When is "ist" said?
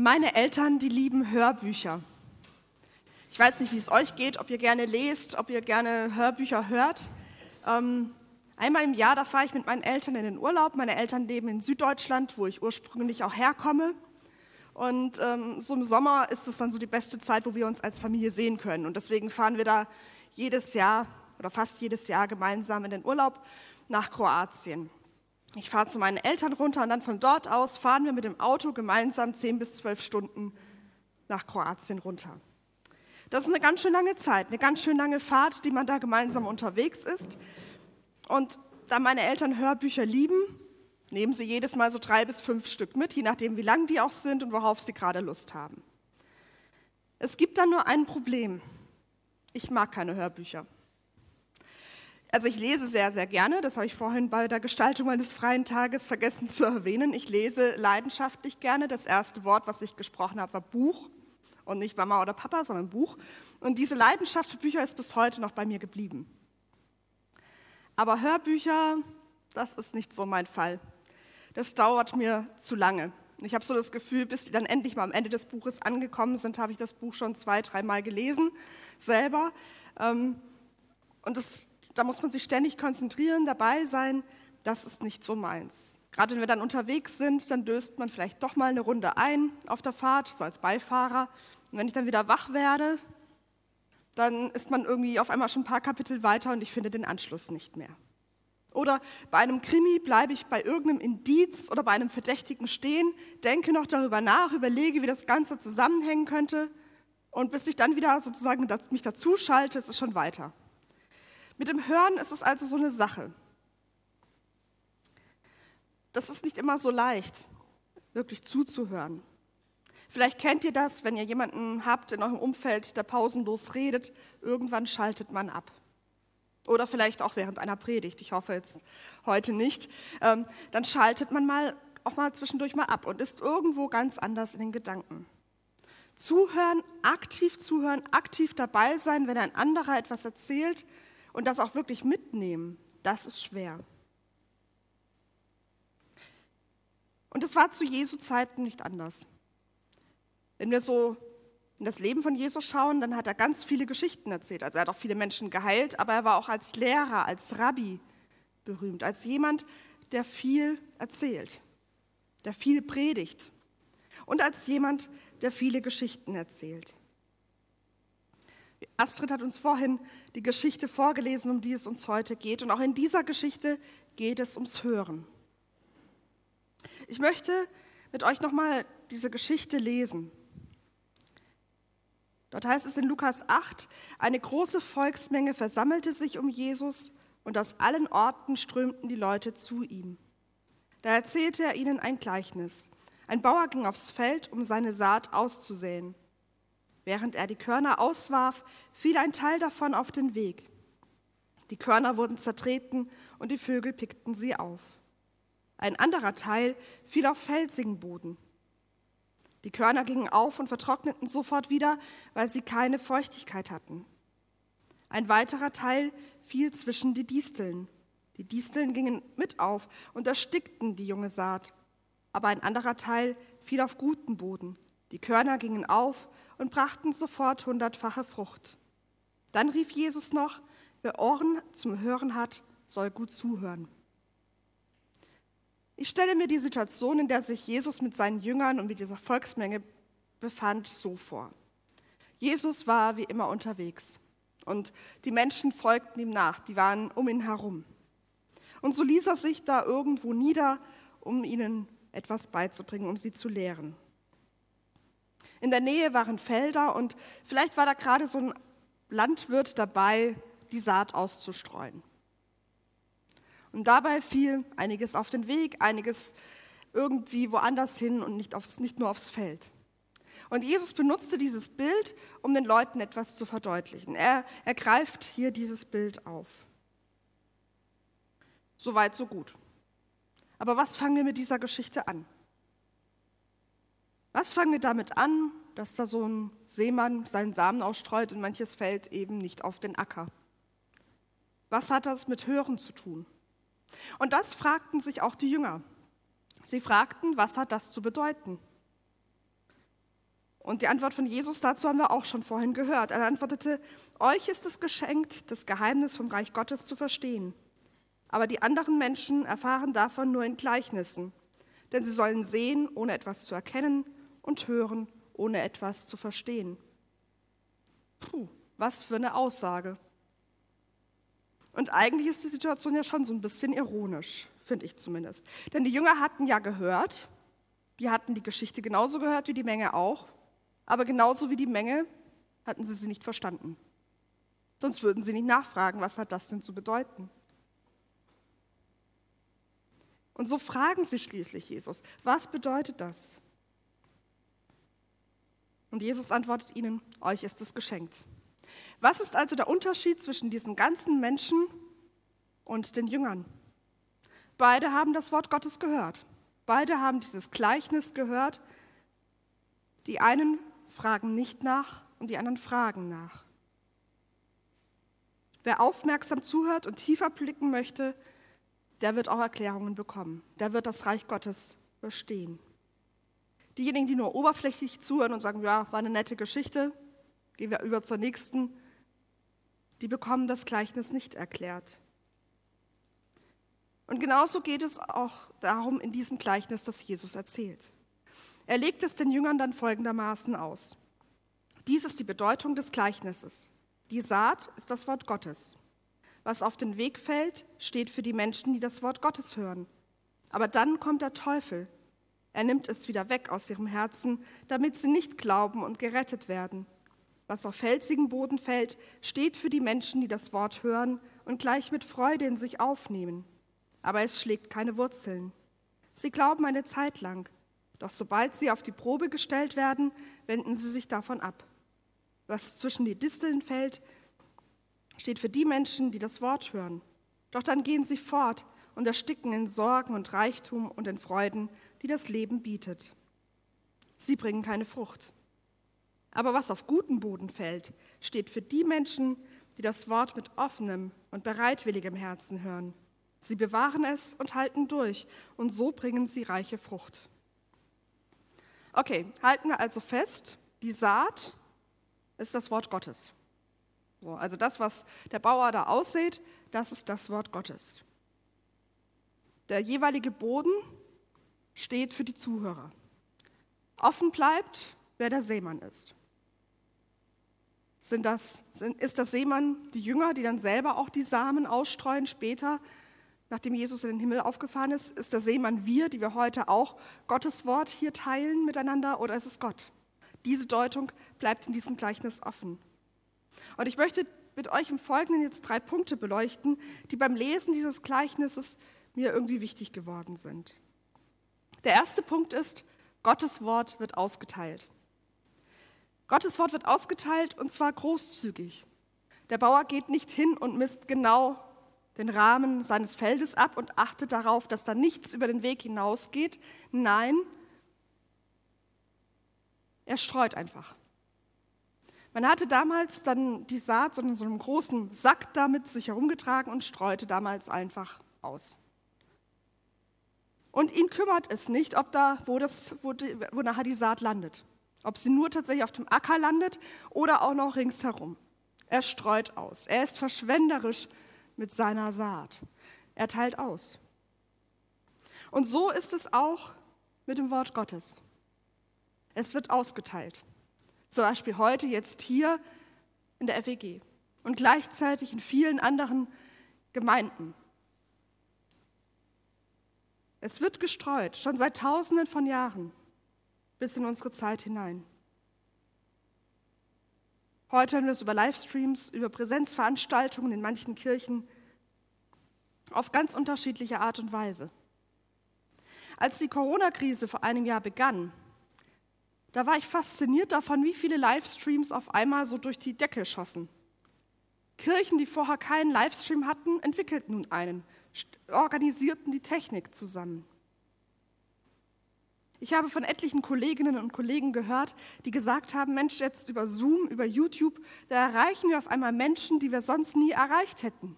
16.30-16.46, 33.44-33.50, 37.04-37.38, 64.82-64.96, 69.74-69.94, 84.84-85.02, 94.50-94.70, 109.78-109.88, 112.16-112.32, 116.30-116.44, 133.20-133.40, 143.26-143.42, 304.46-304.66, 322.28-322.42, 347.42-347.60, 349.20-349.36, 392.04-392.18, 394.76-394.90, 452.36-452.54, 456.90-457.08, 465.78-466.14, 469.00-469.18, 474.90-475.16, 475.16-475.32, 479.36-479.46, 492.52-492.84, 530.02-530.18, 535.90-536.12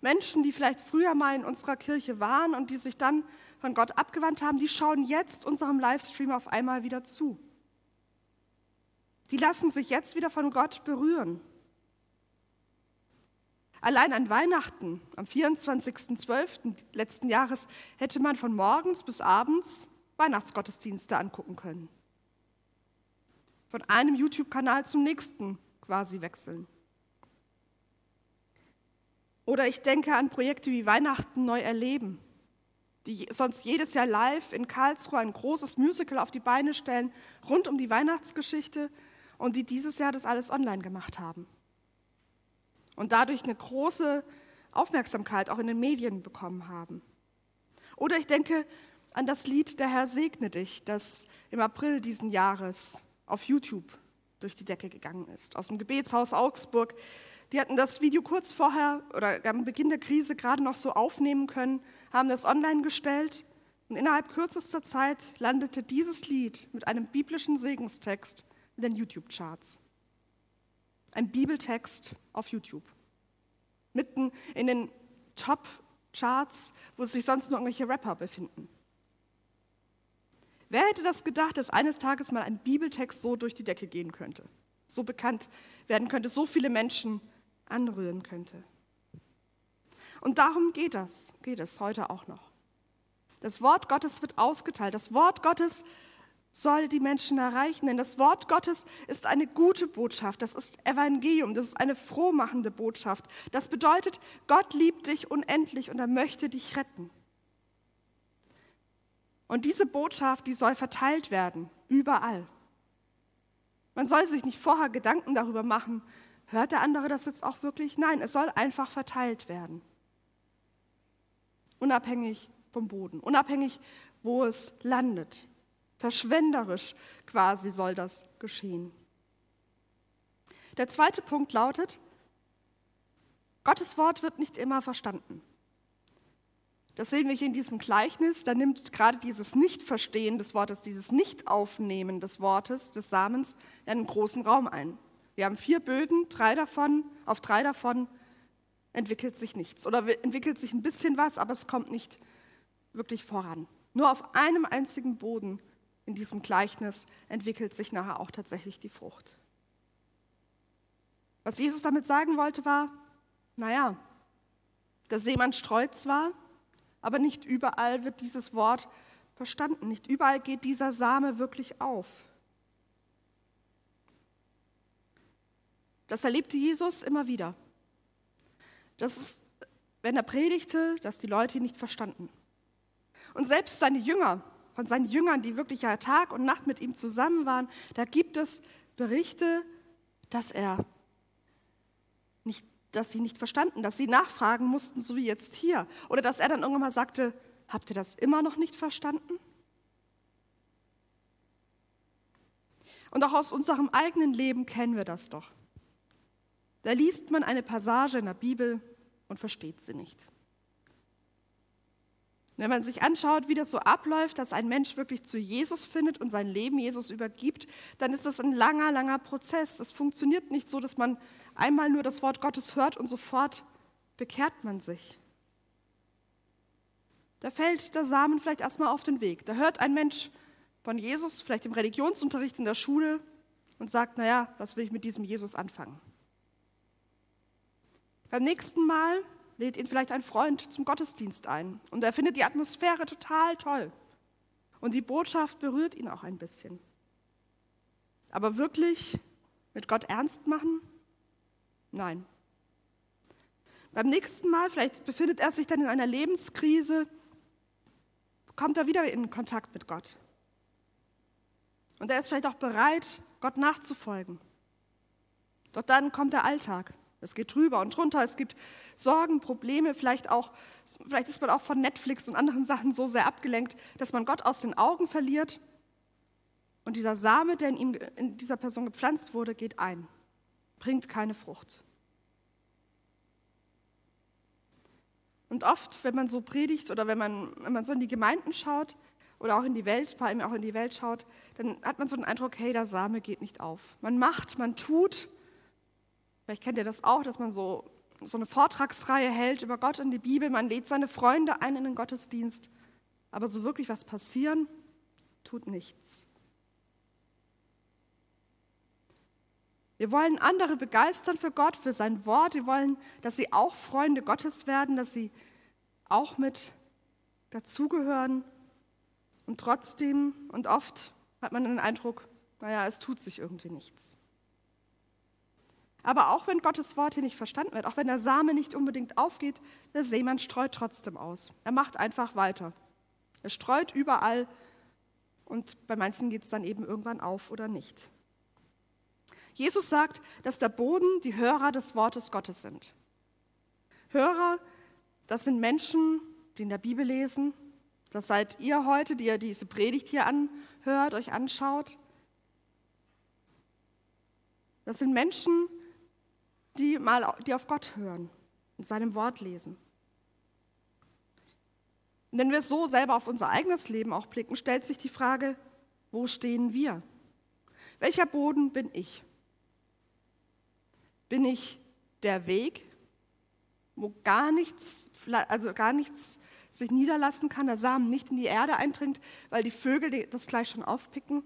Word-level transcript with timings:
Menschen, 0.00 0.42
die 0.42 0.52
vielleicht 0.52 0.80
früher 0.80 1.14
mal 1.14 1.36
in 1.36 1.44
unserer 1.44 1.76
Kirche 1.76 2.18
waren 2.18 2.54
und 2.54 2.70
die 2.70 2.76
sich 2.76 2.96
dann 2.96 3.24
von 3.58 3.74
Gott 3.74 3.96
abgewandt 3.98 4.42
haben, 4.42 4.58
die 4.58 4.68
schauen 4.68 5.04
jetzt 5.04 5.44
unserem 5.44 5.78
Livestream 5.78 6.32
auf 6.32 6.48
einmal 6.48 6.82
wieder 6.82 7.04
zu. 7.04 7.38
Die 9.30 9.36
lassen 9.36 9.70
sich 9.70 9.90
jetzt 9.90 10.16
wieder 10.16 10.30
von 10.30 10.50
Gott 10.50 10.82
berühren. 10.84 11.40
Allein 13.80 14.12
an 14.12 14.28
Weihnachten, 14.28 15.00
am 15.16 15.24
24.12. 15.24 16.74
letzten 16.92 17.28
Jahres, 17.28 17.66
hätte 17.96 18.20
man 18.20 18.36
von 18.36 18.54
morgens 18.54 19.02
bis 19.02 19.20
abends 19.20 19.88
Weihnachtsgottesdienste 20.18 21.16
angucken 21.16 21.56
können. 21.56 21.88
Von 23.70 23.82
einem 23.88 24.14
YouTube-Kanal 24.14 24.84
zum 24.84 25.02
nächsten 25.02 25.58
quasi 25.80 26.20
wechseln. 26.20 26.66
Oder 29.46 29.66
ich 29.66 29.80
denke 29.80 30.14
an 30.14 30.28
Projekte 30.28 30.70
wie 30.70 30.84
Weihnachten 30.84 31.44
neu 31.44 31.60
erleben, 31.60 32.18
die 33.06 33.26
sonst 33.32 33.64
jedes 33.64 33.94
Jahr 33.94 34.06
live 34.06 34.52
in 34.52 34.68
Karlsruhe 34.68 35.20
ein 35.20 35.32
großes 35.32 35.78
Musical 35.78 36.18
auf 36.18 36.30
die 36.30 36.38
Beine 36.38 36.74
stellen, 36.74 37.12
rund 37.48 37.66
um 37.66 37.78
die 37.78 37.88
Weihnachtsgeschichte 37.88 38.90
und 39.38 39.56
die 39.56 39.64
dieses 39.64 39.98
Jahr 39.98 40.12
das 40.12 40.26
alles 40.26 40.50
online 40.50 40.82
gemacht 40.82 41.18
haben. 41.18 41.46
Und 43.00 43.12
dadurch 43.12 43.44
eine 43.44 43.54
große 43.54 44.22
Aufmerksamkeit 44.72 45.48
auch 45.48 45.58
in 45.58 45.66
den 45.66 45.80
Medien 45.80 46.22
bekommen 46.22 46.68
haben. 46.68 47.00
Oder 47.96 48.18
ich 48.18 48.26
denke 48.26 48.66
an 49.14 49.24
das 49.24 49.46
Lied 49.46 49.80
Der 49.80 49.88
Herr 49.88 50.06
segne 50.06 50.50
dich, 50.50 50.84
das 50.84 51.26
im 51.50 51.60
April 51.60 52.02
diesen 52.02 52.28
Jahres 52.30 53.02
auf 53.24 53.44
YouTube 53.44 53.90
durch 54.38 54.54
die 54.54 54.66
Decke 54.66 54.90
gegangen 54.90 55.26
ist, 55.34 55.56
aus 55.56 55.68
dem 55.68 55.78
Gebetshaus 55.78 56.34
Augsburg. 56.34 56.94
Die 57.52 57.58
hatten 57.58 57.74
das 57.74 58.02
Video 58.02 58.20
kurz 58.20 58.52
vorher 58.52 59.02
oder 59.14 59.42
am 59.46 59.64
Beginn 59.64 59.88
der 59.88 59.98
Krise 59.98 60.36
gerade 60.36 60.62
noch 60.62 60.76
so 60.76 60.92
aufnehmen 60.92 61.46
können, 61.46 61.82
haben 62.12 62.28
das 62.28 62.44
online 62.44 62.82
gestellt 62.82 63.46
und 63.88 63.96
innerhalb 63.96 64.28
kürzester 64.28 64.82
Zeit 64.82 65.16
landete 65.38 65.82
dieses 65.82 66.28
Lied 66.28 66.68
mit 66.74 66.86
einem 66.86 67.06
biblischen 67.06 67.56
Segenstext 67.56 68.44
in 68.76 68.82
den 68.82 68.94
YouTube-Charts. 68.94 69.80
Ein 71.12 71.30
Bibeltext 71.30 72.14
auf 72.32 72.48
YouTube. 72.48 72.84
Mitten 73.92 74.32
in 74.54 74.66
den 74.66 74.90
Top-Charts, 75.36 76.72
wo 76.96 77.04
sich 77.04 77.24
sonst 77.24 77.50
nur 77.50 77.58
irgendwelche 77.58 77.88
Rapper 77.88 78.14
befinden. 78.14 78.68
Wer 80.68 80.82
hätte 80.82 81.02
das 81.02 81.24
gedacht, 81.24 81.56
dass 81.56 81.70
eines 81.70 81.98
Tages 81.98 82.30
mal 82.30 82.42
ein 82.42 82.58
Bibeltext 82.58 83.20
so 83.20 83.34
durch 83.34 83.54
die 83.54 83.64
Decke 83.64 83.88
gehen 83.88 84.12
könnte, 84.12 84.44
so 84.86 85.02
bekannt 85.02 85.48
werden 85.88 86.06
könnte, 86.06 86.28
so 86.28 86.46
viele 86.46 86.70
Menschen 86.70 87.20
anrühren 87.66 88.22
könnte? 88.22 88.62
Und 90.20 90.38
darum 90.38 90.72
geht 90.72 90.94
das, 90.94 91.32
geht 91.42 91.58
es 91.58 91.80
heute 91.80 92.10
auch 92.10 92.28
noch. 92.28 92.52
Das 93.40 93.60
Wort 93.62 93.88
Gottes 93.88 94.20
wird 94.22 94.38
ausgeteilt. 94.38 94.94
Das 94.94 95.12
Wort 95.12 95.42
Gottes 95.42 95.82
soll 96.52 96.88
die 96.88 97.00
Menschen 97.00 97.38
erreichen, 97.38 97.86
denn 97.86 97.96
das 97.96 98.18
Wort 98.18 98.48
Gottes 98.48 98.84
ist 99.06 99.26
eine 99.26 99.46
gute 99.46 99.86
Botschaft, 99.86 100.42
das 100.42 100.54
ist 100.54 100.84
Evangelium, 100.84 101.54
das 101.54 101.68
ist 101.68 101.80
eine 101.80 101.94
frohmachende 101.94 102.70
Botschaft. 102.70 103.26
Das 103.52 103.68
bedeutet, 103.68 104.20
Gott 104.46 104.74
liebt 104.74 105.06
dich 105.06 105.30
unendlich 105.30 105.90
und 105.90 105.98
er 105.98 106.08
möchte 106.08 106.48
dich 106.48 106.76
retten. 106.76 107.10
Und 109.46 109.64
diese 109.64 109.86
Botschaft, 109.86 110.46
die 110.46 110.52
soll 110.52 110.74
verteilt 110.74 111.30
werden, 111.30 111.70
überall. 111.88 112.46
Man 113.94 114.06
soll 114.06 114.26
sich 114.26 114.44
nicht 114.44 114.58
vorher 114.58 114.88
Gedanken 114.88 115.34
darüber 115.34 115.62
machen, 115.62 116.02
hört 116.46 116.72
der 116.72 116.80
andere 116.80 117.08
das 117.08 117.26
jetzt 117.26 117.42
auch 117.42 117.62
wirklich? 117.62 117.98
Nein, 117.98 118.22
es 118.22 118.32
soll 118.32 118.50
einfach 118.54 118.90
verteilt 118.90 119.48
werden. 119.48 119.82
Unabhängig 121.78 122.50
vom 122.72 122.88
Boden, 122.88 123.20
unabhängig, 123.20 123.80
wo 124.22 124.44
es 124.44 124.72
landet. 124.82 125.48
Verschwenderisch 126.00 126.94
quasi 127.26 127.70
soll 127.70 127.94
das 127.94 128.24
geschehen. 128.38 128.90
Der 130.78 130.88
zweite 130.88 131.20
Punkt 131.20 131.52
lautet, 131.52 132.00
Gottes 133.64 133.98
Wort 133.98 134.22
wird 134.22 134.38
nicht 134.38 134.56
immer 134.56 134.80
verstanden. 134.80 135.42
Das 136.94 137.10
sehen 137.10 137.28
wir 137.28 137.34
hier 137.34 137.48
in 137.48 137.52
diesem 137.52 137.76
Gleichnis. 137.76 138.44
Da 138.44 138.54
nimmt 138.54 138.94
gerade 138.94 139.18
dieses 139.18 139.54
Nichtverstehen 139.54 140.38
des 140.38 140.54
Wortes, 140.54 140.80
dieses 140.80 141.12
Nichtaufnehmen 141.12 142.18
des 142.18 142.40
Wortes, 142.40 142.90
des 142.90 143.10
Samens, 143.10 143.54
einen 143.84 144.06
großen 144.06 144.40
Raum 144.42 144.68
ein. 144.68 144.96
Wir 145.34 145.44
haben 145.44 145.58
vier 145.58 145.80
Böden, 145.80 146.30
drei 146.30 146.54
davon, 146.54 147.04
auf 147.26 147.42
drei 147.42 147.62
davon 147.62 148.08
entwickelt 148.94 149.36
sich 149.36 149.54
nichts 149.54 149.86
oder 149.86 149.98
entwickelt 150.24 150.58
sich 150.58 150.72
ein 150.72 150.82
bisschen 150.82 151.18
was, 151.18 151.36
aber 151.36 151.52
es 151.52 151.66
kommt 151.66 151.90
nicht 151.90 152.18
wirklich 152.94 153.22
voran. 153.24 153.68
Nur 153.92 154.10
auf 154.10 154.34
einem 154.34 154.64
einzigen 154.64 155.18
Boden 155.18 155.60
in 156.06 156.14
diesem 156.14 156.42
Gleichnis 156.42 157.06
entwickelt 157.28 157.74
sich 157.74 157.92
nachher 157.92 158.20
auch 158.20 158.30
tatsächlich 158.30 158.78
die 158.78 158.88
Frucht. 158.88 159.36
Was 161.44 161.58
Jesus 161.58 161.82
damit 161.82 162.06
sagen 162.06 162.36
wollte, 162.36 162.64
war, 162.64 162.90
naja, 163.56 163.96
der 165.10 165.18
Seemann 165.18 165.52
streut 165.52 165.94
zwar, 165.94 166.32
aber 167.02 167.18
nicht 167.18 167.44
überall 167.44 168.04
wird 168.04 168.20
dieses 168.20 168.54
Wort 168.54 168.88
verstanden. 169.34 169.88
Nicht 169.88 170.06
überall 170.06 170.40
geht 170.40 170.64
dieser 170.64 170.92
Same 170.92 171.38
wirklich 171.38 171.80
auf. 171.80 172.06
Das 176.08 176.24
erlebte 176.24 176.56
Jesus 176.56 177.02
immer 177.02 177.26
wieder. 177.26 177.54
Das 178.98 179.16
ist, 179.16 179.40
wenn 180.02 180.16
er 180.16 180.22
predigte, 180.22 180.96
dass 181.02 181.18
die 181.18 181.26
Leute 181.26 181.58
ihn 181.58 181.62
nicht 181.62 181.76
verstanden. 181.76 182.28
Und 183.32 183.46
selbst 183.46 183.78
seine 183.78 183.98
Jünger, 183.98 184.42
von 184.80 184.86
seinen 184.86 185.08
Jüngern, 185.08 185.42
die 185.42 185.58
wirklich 185.58 185.82
ja 185.82 185.98
Tag 185.98 186.32
und 186.32 186.46
Nacht 186.46 186.66
mit 186.66 186.80
ihm 186.80 186.96
zusammen 186.96 187.44
waren, 187.44 187.68
da 187.92 188.06
gibt 188.06 188.38
es 188.38 188.62
Berichte, 188.96 189.62
dass 190.30 190.50
er 190.50 190.86
nicht 192.44 192.64
dass 192.92 193.10
sie 193.10 193.20
nicht 193.20 193.36
verstanden, 193.36 193.82
dass 193.82 193.98
sie 193.98 194.06
nachfragen 194.06 194.64
mussten, 194.64 195.02
so 195.02 195.16
wie 195.16 195.26
jetzt 195.26 195.54
hier. 195.54 195.86
Oder 196.08 196.22
dass 196.22 196.40
er 196.40 196.48
dann 196.48 196.62
irgendwann 196.62 196.80
mal 196.80 196.90
sagte, 196.90 197.34
habt 197.68 197.90
ihr 197.90 197.94
das 197.94 198.14
immer 198.14 198.42
noch 198.42 198.56
nicht 198.56 198.74
verstanden? 198.74 199.38
Und 203.10 203.22
auch 203.22 203.34
aus 203.34 203.52
unserem 203.52 203.90
eigenen 203.90 204.32
Leben 204.32 204.66
kennen 204.66 204.96
wir 204.96 205.04
das 205.04 205.28
doch. 205.28 205.52
Da 206.82 206.92
liest 206.92 207.30
man 207.30 207.44
eine 207.44 207.62
Passage 207.62 208.18
in 208.18 208.24
der 208.24 208.34
Bibel 208.34 208.80
und 209.28 209.38
versteht 209.38 209.82
sie 209.82 209.94
nicht. 209.94 210.26
Wenn 212.60 212.68
man 212.68 212.82
sich 212.82 213.02
anschaut, 213.02 213.48
wie 213.48 213.54
das 213.54 213.70
so 213.70 213.78
abläuft, 213.78 214.36
dass 214.36 214.52
ein 214.52 214.68
Mensch 214.68 214.98
wirklich 214.98 215.24
zu 215.24 215.38
Jesus 215.38 215.86
findet 215.86 216.20
und 216.20 216.28
sein 216.28 216.46
Leben 216.46 216.78
Jesus 216.78 217.08
übergibt, 217.08 217.66
dann 217.96 218.12
ist 218.12 218.26
das 218.26 218.38
ein 218.38 218.52
langer, 218.52 218.92
langer 218.92 219.18
Prozess. 219.18 219.78
Das 219.78 219.92
funktioniert 219.92 220.50
nicht 220.50 220.68
so, 220.68 220.78
dass 220.78 220.98
man 220.98 221.16
einmal 221.54 221.88
nur 221.88 222.02
das 222.02 222.20
Wort 222.20 222.42
Gottes 222.42 222.76
hört 222.76 222.98
und 222.98 223.06
sofort 223.06 223.64
bekehrt 224.18 224.52
man 224.62 224.78
sich. 224.78 225.18
Da 227.40 227.50
fällt 227.50 227.94
der 227.94 228.04
Samen 228.04 228.40
vielleicht 228.40 228.60
erstmal 228.60 228.88
auf 228.88 229.04
den 229.04 229.22
Weg. 229.22 229.46
Da 229.46 229.54
hört 229.54 229.80
ein 229.80 229.94
Mensch 229.94 230.30
von 230.82 230.98
Jesus, 230.98 231.40
vielleicht 231.40 231.64
im 231.64 231.72
Religionsunterricht 231.72 232.58
in 232.58 232.66
der 232.66 232.74
Schule, 232.74 233.20
und 233.78 233.90
sagt, 233.90 234.18
naja, 234.18 234.54
was 234.58 234.76
will 234.76 234.84
ich 234.84 234.92
mit 234.92 235.04
diesem 235.04 235.24
Jesus 235.24 235.54
anfangen? 235.54 235.98
Beim 238.28 238.44
nächsten 238.44 238.86
Mal 238.86 239.22
lädt 239.60 239.76
ihn 239.76 239.86
vielleicht 239.86 240.10
ein 240.10 240.22
Freund 240.22 240.72
zum 240.72 240.86
Gottesdienst 240.86 241.46
ein 241.46 241.80
und 241.90 242.02
er 242.02 242.14
findet 242.14 242.34
die 242.34 242.44
Atmosphäre 242.44 243.04
total 243.04 243.56
toll. 243.56 243.92
Und 244.80 244.94
die 244.94 245.02
Botschaft 245.02 245.58
berührt 245.58 245.94
ihn 245.94 246.08
auch 246.08 246.22
ein 246.24 246.38
bisschen. 246.38 246.80
Aber 248.30 248.56
wirklich 248.56 249.18
mit 249.74 249.86
Gott 249.86 250.04
ernst 250.04 250.46
machen? 250.46 250.80
Nein. 251.92 252.24
Beim 253.92 254.08
nächsten 254.08 254.48
Mal, 254.48 254.70
vielleicht 254.70 255.04
befindet 255.04 255.40
er 255.40 255.52
sich 255.52 255.66
dann 255.66 255.82
in 255.82 255.88
einer 255.88 256.06
Lebenskrise, 256.06 257.06
kommt 258.56 258.78
er 258.78 258.86
wieder 258.86 259.12
in 259.12 259.28
Kontakt 259.28 259.74
mit 259.74 259.86
Gott. 259.86 260.16
Und 261.98 262.10
er 262.10 262.18
ist 262.18 262.28
vielleicht 262.28 262.46
auch 262.46 262.54
bereit, 262.54 263.20
Gott 263.40 263.58
nachzufolgen. 263.58 264.40
Doch 265.72 265.82
dann 265.82 266.12
kommt 266.12 266.32
der 266.32 266.46
Alltag. 266.46 266.94
Es 267.20 267.34
geht 267.34 267.54
drüber 267.54 267.80
und 267.80 267.96
drunter. 267.96 268.22
Es 268.22 268.36
gibt 268.36 268.56
Sorgen, 268.94 269.40
Probleme, 269.40 269.94
vielleicht 269.94 270.30
auch, 270.30 270.50
vielleicht 271.06 271.28
ist 271.28 271.40
man 271.40 271.50
auch 271.50 271.60
von 271.60 271.80
Netflix 271.80 272.28
und 272.28 272.36
anderen 272.36 272.64
Sachen 272.64 272.92
so 272.92 273.06
sehr 273.06 273.26
abgelenkt, 273.26 273.76
dass 273.98 274.12
man 274.12 274.24
Gott 274.24 274.42
aus 274.42 274.60
den 274.60 274.76
Augen 274.76 275.08
verliert. 275.08 275.60
Und 276.84 276.96
dieser 276.96 277.16
Same, 277.16 277.56
der 277.56 277.68
in, 277.68 277.76
ihm, 277.76 277.94
in 278.16 278.36
dieser 278.36 278.56
Person 278.56 278.86
gepflanzt 278.86 279.34
wurde, 279.34 279.54
geht 279.54 279.78
ein, 279.78 280.08
bringt 280.78 281.08
keine 281.08 281.34
Frucht. 281.34 281.84
Und 285.50 285.64
oft, 285.64 286.02
wenn 286.04 286.14
man 286.14 286.28
so 286.28 286.40
predigt 286.40 286.90
oder 286.90 287.06
wenn 287.06 287.18
man, 287.18 287.52
wenn 287.56 287.72
man 287.72 287.84
so 287.84 287.92
in 287.92 288.00
die 288.00 288.08
Gemeinden 288.08 288.52
schaut 288.52 288.96
oder 289.40 289.58
auch 289.58 289.64
in 289.64 289.74
die 289.74 289.84
Welt, 289.84 290.14
vor 290.16 290.28
allem 290.28 290.40
auch 290.40 290.52
in 290.52 290.62
die 290.62 290.74
Welt 290.74 290.94
schaut, 290.94 291.26
dann 291.56 291.76
hat 291.82 291.98
man 291.98 292.08
so 292.08 292.16
den 292.16 292.24
Eindruck, 292.24 292.58
hey, 292.58 292.72
der 292.72 292.86
Same 292.86 293.20
geht 293.20 293.40
nicht 293.40 293.60
auf. 293.60 293.80
Man 294.00 294.16
macht, 294.16 294.58
man 294.58 294.76
tut, 294.76 295.28
Vielleicht 296.50 296.64
kennt 296.64 296.78
ihr 296.78 296.84
das 296.84 297.04
auch, 297.04 297.22
dass 297.22 297.38
man 297.38 297.52
so, 297.52 297.88
so 298.24 298.36
eine 298.36 298.44
Vortragsreihe 298.44 299.30
hält 299.30 299.62
über 299.62 299.78
Gott 299.78 300.00
und 300.00 300.10
die 300.10 300.18
Bibel. 300.18 300.50
Man 300.50 300.68
lädt 300.68 300.88
seine 300.88 301.06
Freunde 301.06 301.62
ein 301.62 301.76
in 301.76 301.84
den 301.84 301.94
Gottesdienst. 301.94 302.68
Aber 303.30 303.46
so 303.46 303.62
wirklich 303.62 303.88
was 303.88 304.02
passieren, 304.02 304.66
tut 305.44 305.68
nichts. 305.68 306.26
Wir 309.96 310.10
wollen 310.10 310.40
andere 310.40 310.76
begeistern 310.76 311.38
für 311.38 311.52
Gott, 311.52 311.76
für 311.76 311.92
sein 311.92 312.26
Wort. 312.26 312.54
Wir 312.54 312.66
wollen, 312.66 312.96
dass 313.22 313.36
sie 313.36 313.52
auch 313.52 313.76
Freunde 313.76 314.20
Gottes 314.20 314.66
werden, 314.66 314.96
dass 314.96 315.12
sie 315.12 315.30
auch 316.08 316.36
mit 316.36 316.72
dazugehören. 317.50 318.42
Und 319.46 319.60
trotzdem 319.60 320.34
und 320.48 320.66
oft 320.66 321.14
hat 321.40 321.52
man 321.52 321.62
den 321.62 321.78
Eindruck, 321.78 322.26
naja, 322.58 322.88
es 322.88 322.98
tut 322.98 323.20
sich 323.20 323.38
irgendwie 323.38 323.70
nichts. 323.70 324.19
Aber 326.02 326.30
auch 326.30 326.46
wenn 326.46 326.60
Gottes 326.60 326.96
Wort 326.96 327.14
hier 327.14 327.22
nicht 327.22 327.36
verstanden 327.36 327.74
wird, 327.74 327.86
auch 327.86 327.96
wenn 327.96 328.06
der 328.06 328.18
Same 328.18 328.54
nicht 328.54 328.74
unbedingt 328.74 329.18
aufgeht, 329.18 329.60
der 329.94 330.04
Seemann 330.04 330.38
streut 330.38 330.72
trotzdem 330.72 331.16
aus. 331.16 331.52
Er 331.64 331.72
macht 331.72 331.98
einfach 331.98 332.36
weiter. 332.36 332.72
Er 333.42 333.50
streut 333.50 333.94
überall 333.94 334.48
und 335.44 335.86
bei 335.86 335.96
manchen 335.96 336.30
geht 336.30 336.44
es 336.44 336.50
dann 336.50 336.64
eben 336.64 336.84
irgendwann 336.84 337.20
auf 337.20 337.50
oder 337.50 337.68
nicht. 337.68 338.10
Jesus 339.54 339.90
sagt, 339.90 340.22
dass 340.42 340.58
der 340.58 340.68
Boden 340.68 341.20
die 341.22 341.36
Hörer 341.36 341.72
des 341.72 341.94
Wortes 341.94 342.30
Gottes 342.30 342.62
sind. 342.62 342.94
Hörer, 344.08 344.58
das 345.26 345.44
sind 345.44 345.60
Menschen, 345.60 346.20
die 346.56 346.62
in 346.62 346.68
der 346.68 346.78
Bibel 346.78 347.04
lesen. 347.04 347.52
Das 348.10 348.26
seid 348.26 348.58
ihr 348.58 348.86
heute, 348.86 349.16
die 349.16 349.26
ihr 349.26 349.38
diese 349.38 349.66
Predigt 349.66 350.08
hier 350.08 350.26
anhört, 350.26 351.14
euch 351.14 351.32
anschaut. 351.32 351.96
Das 354.84 354.98
sind 354.98 355.12
Menschen, 355.12 355.68
die 355.68 355.79
mal 356.98 357.34
die 357.46 357.54
auf 357.54 357.66
Gott 357.66 357.96
hören 357.96 358.30
und 358.78 358.84
seinem 358.84 359.14
Wort 359.14 359.40
lesen. 359.40 359.76
Und 362.30 362.38
wenn 362.38 362.50
wir 362.50 362.62
so 362.62 362.86
selber 362.86 363.16
auf 363.16 363.26
unser 363.26 363.48
eigenes 363.48 363.88
Leben 363.88 364.12
auch 364.12 364.26
blicken, 364.26 364.56
stellt 364.56 364.84
sich 364.84 364.98
die 364.98 365.08
Frage, 365.08 365.56
wo 366.12 366.26
stehen 366.26 366.72
wir? 366.72 367.02
Welcher 367.98 368.26
Boden 368.26 368.72
bin 368.72 368.90
ich? 368.92 369.22
Bin 371.28 371.44
ich 371.44 371.78
der 372.22 372.46
Weg, 372.46 372.84
wo 373.96 374.14
gar 374.24 374.52
nichts, 374.52 375.10
also 375.48 375.72
gar 375.74 375.92
nichts 375.92 376.40
sich 376.70 376.90
niederlassen 376.90 377.48
kann, 377.48 377.66
der 377.66 377.76
Samen 377.76 378.10
nicht 378.10 378.30
in 378.30 378.36
die 378.36 378.44
Erde 378.44 378.76
eindringt, 378.76 379.20
weil 379.50 379.62
die 379.62 379.70
Vögel 379.70 380.26
das 380.26 380.46
gleich 380.46 380.70
schon 380.70 380.84
aufpicken? 380.84 381.44